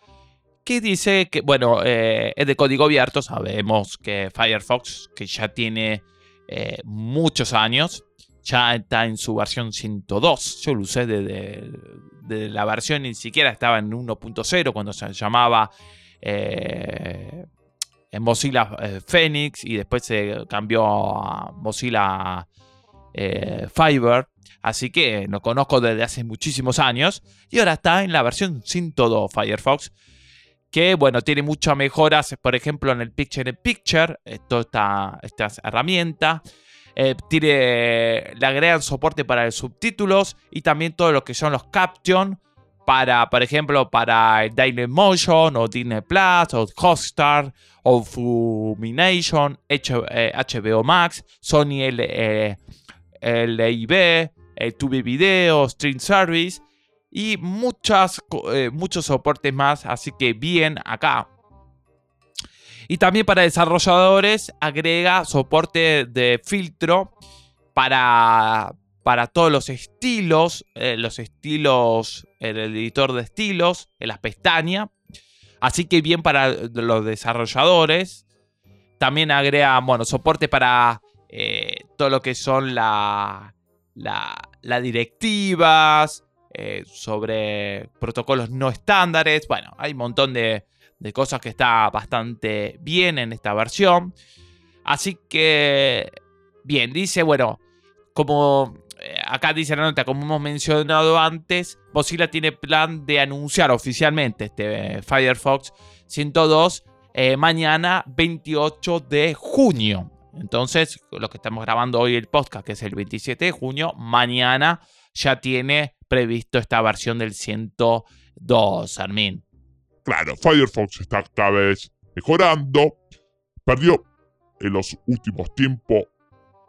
Que 0.64 0.82
dice 0.82 1.28
que, 1.30 1.42
bueno, 1.42 1.82
eh, 1.84 2.34
es 2.36 2.48
de 2.48 2.56
código 2.56 2.86
abierto. 2.86 3.22
Sabemos 3.22 3.98
que 3.98 4.32
Firefox, 4.34 5.10
que 5.16 5.26
ya 5.26 5.50
tiene 5.50 6.02
eh, 6.48 6.78
muchos 6.84 7.54
años, 7.54 8.04
ya 8.44 8.76
está 8.76 9.06
en 9.06 9.18
su 9.18 9.36
versión 9.36 9.72
102. 9.72 10.62
Yo 10.62 10.76
lo 10.76 10.82
usé 10.82 11.06
desde, 11.06 12.50
la 12.50 12.66
versión, 12.66 13.04
ni 13.04 13.14
siquiera 13.14 13.50
estaba 13.50 13.80
en 13.80 13.92
1.0 13.92 14.74
cuando 14.74 14.94
se 14.94 15.12
llamaba 15.14 15.70
eh, 16.22 17.46
en 18.12 18.22
Mozilla 18.22 18.76
eh, 18.80 19.02
Phoenix 19.06 19.64
y 19.64 19.78
después 19.78 20.06
se 20.06 20.46
cambió 20.48 20.86
a 20.86 21.52
Mozilla 21.52 22.48
eh, 23.14 23.68
Fiber. 23.74 24.28
Así 24.62 24.92
que 24.92 25.26
lo 25.28 25.42
conozco 25.42 25.82
desde 25.82 26.04
hace 26.04 26.24
muchísimos 26.24 26.80
años 26.80 27.24
y 27.50 27.60
ahora 27.60 27.74
está 27.74 28.04
en 28.04 28.12
la 28.12 28.22
versión 28.22 28.62
102 28.64 29.32
Firefox. 29.34 29.92
que 30.72 30.96
bueno, 30.96 31.22
tiene 31.22 31.42
muchas 31.42 31.76
mejoras, 31.76 32.36
por 32.42 32.56
ejemplo, 32.56 32.92
en 32.92 33.02
el 33.02 33.12
Picture 33.12 33.50
in 33.50 33.58
Picture, 33.62 34.20
eh, 34.26 34.40
toda 34.48 34.62
esta, 34.62 35.20
esta 35.22 35.48
herramienta. 35.68 36.42
Eh, 36.96 37.16
tiene, 37.30 38.34
le 38.36 38.46
agregan 38.46 38.82
soporte 38.82 39.26
para 39.26 39.46
los 39.46 39.56
subtítulos 39.56 40.38
y 40.52 40.62
también 40.62 40.94
todo 40.94 41.12
lo 41.12 41.24
que 41.24 41.34
son 41.34 41.52
los 41.52 41.64
caption 41.66 42.40
para, 42.86 43.30
por 43.30 43.42
ejemplo, 43.42 43.90
para 43.90 44.48
Daily 44.54 44.88
Motion 44.88 45.56
o 45.56 45.68
Disney 45.68 46.02
Plus 46.02 46.54
o 46.54 46.68
Hotstar 46.76 47.54
o 47.84 48.04
Fumination, 48.04 49.58
HBO 49.70 50.06
eh, 50.10 50.84
Max, 50.84 51.24
Sony 51.40 51.82
L, 51.82 52.58
LIB, 53.22 54.32
Tube 54.78 55.02
Video, 55.02 55.68
Stream 55.70 56.00
Service 56.00 56.62
y 57.14 57.38
muchas, 57.38 58.22
eh, 58.52 58.70
muchos 58.74 59.06
soportes 59.06 59.54
más, 59.54 59.86
así 59.86 60.12
que 60.18 60.34
bien 60.34 60.78
acá. 60.84 61.30
Y 62.88 62.98
también 62.98 63.26
para 63.26 63.42
desarrolladores 63.44 64.54
agrega 64.60 65.26
soporte 65.26 66.06
de 66.06 66.42
filtro 66.44 67.14
para, 67.74 68.76
para 69.04 69.28
todos 69.28 69.52
los 69.52 69.70
estilos, 69.70 70.66
eh, 70.76 70.96
los 70.98 71.20
estilos, 71.20 72.28
el 72.40 72.58
editor 72.58 73.14
de 73.14 73.22
estilos, 73.22 73.90
en 74.00 74.08
las 74.10 74.20
pestañas. 74.20 74.90
Así 75.62 75.86
que 75.86 76.02
bien 76.02 76.22
para 76.22 76.50
los 76.50 77.06
desarrolladores. 77.06 78.26
También 79.00 79.32
agrega, 79.32 79.80
bueno, 79.80 80.06
soporte 80.06 80.48
para 80.48 81.02
eh, 81.30 81.86
todo 81.98 82.10
lo 82.10 82.22
que 82.22 82.36
son 82.36 82.76
las 82.76 83.54
la 83.96 84.82
directivas, 84.82 86.24
eh, 86.56 86.84
sobre 86.86 87.90
protocolos 88.00 88.52
no 88.52 88.70
estándares. 88.70 89.48
Bueno, 89.48 89.74
hay 89.80 89.94
un 89.94 89.98
montón 89.98 90.34
de, 90.34 90.66
cosas 91.12 91.42
que 91.42 91.50
está 91.50 91.90
bastante 91.90 92.78
bien 92.82 93.18
en 93.18 93.34
esta 93.34 93.54
versión. 93.54 94.14
Así 94.86 95.18
que, 95.28 96.12
bien, 96.64 96.94
dice, 96.94 97.24
bueno, 97.24 97.60
como 98.14 98.78
eh, 99.02 99.18
acá 99.26 99.54
dice 99.54 99.76
la 99.76 99.84
nota, 99.84 100.06
como 100.06 100.22
hemos 100.22 100.40
mencionado 100.40 101.20
antes, 101.20 101.78
Mozilla 101.94 102.32
tiene 102.32 102.54
plan 102.54 103.06
de 103.06 103.20
anunciar 103.20 103.72
oficialmente 103.72 104.46
este 104.46 105.02
Firefox 105.02 105.74
102 106.08 106.84
eh, 107.14 107.36
mañana 107.38 108.04
28 108.08 109.02
de 109.02 109.34
junio. 109.34 110.10
Entonces, 110.34 111.00
lo 111.12 111.30
que 111.30 111.38
estamos 111.38 111.64
grabando 111.64 112.00
hoy 112.00 112.16
el 112.16 112.28
podcast, 112.28 112.66
que 112.66 112.72
es 112.72 112.82
el 112.82 112.96
27 112.96 113.46
de 113.46 113.52
junio, 113.52 113.94
mañana 113.98 114.80
ya 115.14 115.40
tiene 115.40 115.96
previsto 116.08 116.58
esta 116.58 116.82
versión 116.82 117.20
del 117.20 117.34
102, 117.34 119.00
Armin. 119.00 119.44
Claro, 120.04 120.36
Firefox 120.36 121.02
está 121.02 121.24
cada 121.36 121.52
vez 121.52 121.92
mejorando. 122.16 122.98
Perdió 123.66 124.04
en 124.60 124.74
los 124.74 124.98
últimos 125.08 125.54
tiempos 125.56 126.04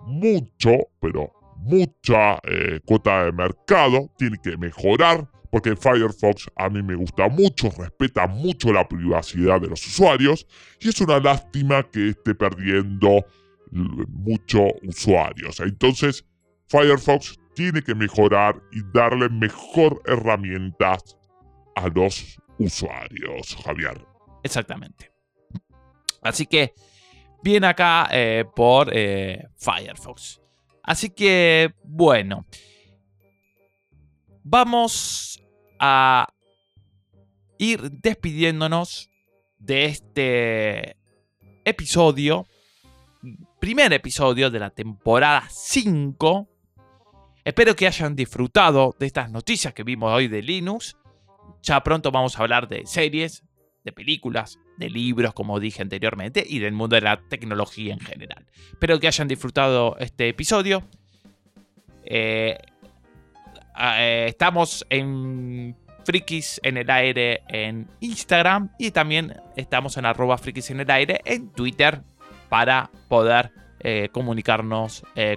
mucho, 0.06 0.70
pero 1.00 1.32
mucha 1.56 2.38
eh, 2.44 2.80
cuota 2.84 3.24
de 3.24 3.32
mercado. 3.32 4.10
Tiene 4.16 4.38
que 4.42 4.56
mejorar 4.56 5.28
porque 5.54 5.76
Firefox 5.76 6.48
a 6.56 6.68
mí 6.68 6.82
me 6.82 6.96
gusta 6.96 7.28
mucho, 7.28 7.70
respeta 7.78 8.26
mucho 8.26 8.72
la 8.72 8.88
privacidad 8.88 9.60
de 9.60 9.68
los 9.68 9.86
usuarios 9.86 10.48
y 10.80 10.88
es 10.88 11.00
una 11.00 11.20
lástima 11.20 11.84
que 11.84 12.08
esté 12.08 12.34
perdiendo 12.34 13.24
muchos 13.70 14.72
usuarios. 14.82 15.60
Entonces, 15.60 16.24
Firefox 16.66 17.38
tiene 17.54 17.82
que 17.82 17.94
mejorar 17.94 18.60
y 18.72 18.80
darle 18.92 19.28
mejor 19.28 20.02
herramientas 20.06 21.16
a 21.76 21.86
los 21.86 22.36
usuarios, 22.58 23.56
Javier. 23.64 24.06
Exactamente. 24.42 25.12
Así 26.22 26.46
que, 26.46 26.74
bien 27.42 27.64
acá 27.64 28.08
eh, 28.10 28.44
por 28.54 28.90
eh, 28.92 29.48
Firefox. 29.56 30.40
Así 30.82 31.10
que, 31.10 31.74
bueno. 31.82 32.46
Vamos 34.42 35.42
a 35.78 36.28
ir 37.58 37.90
despidiéndonos 37.90 39.10
de 39.58 39.86
este 39.86 40.96
episodio. 41.64 42.46
Primer 43.58 43.92
episodio 43.94 44.50
de 44.50 44.58
la 44.58 44.68
temporada 44.68 45.48
5 45.48 46.48
Espero 47.44 47.76
que 47.76 47.86
hayan 47.86 48.16
disfrutado 48.16 48.96
de 48.98 49.04
estas 49.04 49.30
noticias 49.30 49.74
que 49.74 49.82
vimos 49.82 50.10
hoy 50.10 50.28
de 50.28 50.40
Linux. 50.40 50.96
Ya 51.62 51.82
pronto 51.82 52.10
vamos 52.10 52.38
a 52.38 52.42
hablar 52.42 52.68
de 52.68 52.86
series, 52.86 53.44
de 53.84 53.92
películas, 53.92 54.58
de 54.76 54.90
libros, 54.90 55.34
como 55.34 55.60
dije 55.60 55.82
anteriormente, 55.82 56.44
y 56.46 56.58
del 56.58 56.72
mundo 56.72 56.96
de 56.96 57.02
la 57.02 57.20
tecnología 57.28 57.92
en 57.92 58.00
general. 58.00 58.46
Espero 58.70 58.98
que 59.00 59.06
hayan 59.06 59.28
disfrutado 59.28 59.96
este 59.98 60.28
episodio. 60.28 60.82
Eh, 62.04 62.58
eh, 63.78 64.26
estamos 64.28 64.86
en 64.90 65.76
Frikis 66.04 66.60
en 66.62 66.76
el 66.76 66.90
aire 66.90 67.42
en 67.48 67.88
Instagram 68.00 68.70
y 68.78 68.90
también 68.90 69.34
estamos 69.56 69.96
en 69.96 70.06
arroba 70.06 70.38
Frikis 70.38 70.70
en 70.70 70.80
el 70.80 70.90
aire 70.90 71.20
en 71.24 71.50
Twitter 71.50 72.02
para 72.48 72.90
poder 73.08 73.52
eh, 73.80 74.08
comunicarnos, 74.12 75.04
eh, 75.14 75.36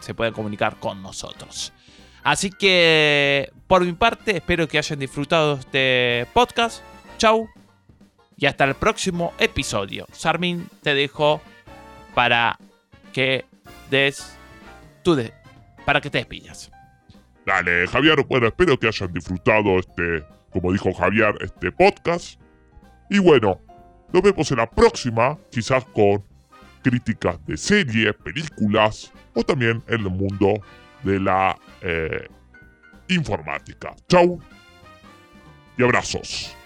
se 0.00 0.14
pueden 0.14 0.32
comunicar 0.32 0.78
con 0.78 1.02
nosotros. 1.02 1.72
Así 2.24 2.50
que, 2.50 3.52
por 3.66 3.84
mi 3.84 3.92
parte, 3.92 4.38
espero 4.38 4.66
que 4.66 4.78
hayan 4.78 4.98
disfrutado 4.98 5.58
este 5.58 6.26
podcast. 6.32 6.82
Chau. 7.18 7.48
Y 8.36 8.46
hasta 8.46 8.64
el 8.64 8.74
próximo 8.74 9.34
episodio. 9.38 10.06
Sarmin, 10.10 10.66
te 10.82 10.94
dejo 10.94 11.40
para 12.14 12.58
que 13.12 13.44
des 13.90 14.36
tu 15.02 15.14
de, 15.14 15.32
para 15.84 16.00
que 16.00 16.10
te 16.10 16.18
despidas. 16.18 16.72
Dale, 17.46 17.86
Javier. 17.86 18.24
Bueno, 18.26 18.46
espero 18.46 18.78
que 18.78 18.88
hayan 18.88 19.12
disfrutado 19.12 19.78
este, 19.78 20.24
como 20.50 20.72
dijo 20.72 20.92
Javier, 20.94 21.36
este 21.42 21.70
podcast. 21.70 22.40
Y 23.10 23.18
bueno, 23.18 23.60
nos 24.12 24.22
vemos 24.22 24.50
en 24.50 24.56
la 24.56 24.70
próxima, 24.70 25.36
quizás 25.50 25.84
con 25.84 26.24
críticas 26.82 27.38
de 27.46 27.56
series, 27.56 28.14
películas 28.14 29.12
o 29.34 29.42
también 29.42 29.82
en 29.88 30.00
el 30.00 30.10
mundo 30.10 30.54
de 31.02 31.20
la 31.20 31.58
eh, 31.84 32.28
informática. 33.08 33.94
Chau 34.08 34.40
y 35.76 35.82
abrazos. 35.82 36.56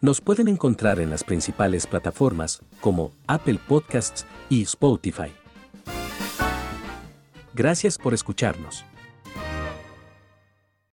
Nos 0.00 0.20
pueden 0.20 0.48
encontrar 0.48 1.00
en 1.00 1.10
las 1.10 1.24
principales 1.24 1.86
plataformas 1.86 2.62
como 2.80 3.12
Apple 3.26 3.58
Podcasts 3.66 4.26
y 4.48 4.62
Spotify. 4.62 5.32
Gracias 7.54 7.98
por 7.98 8.14
escucharnos. 8.14 8.84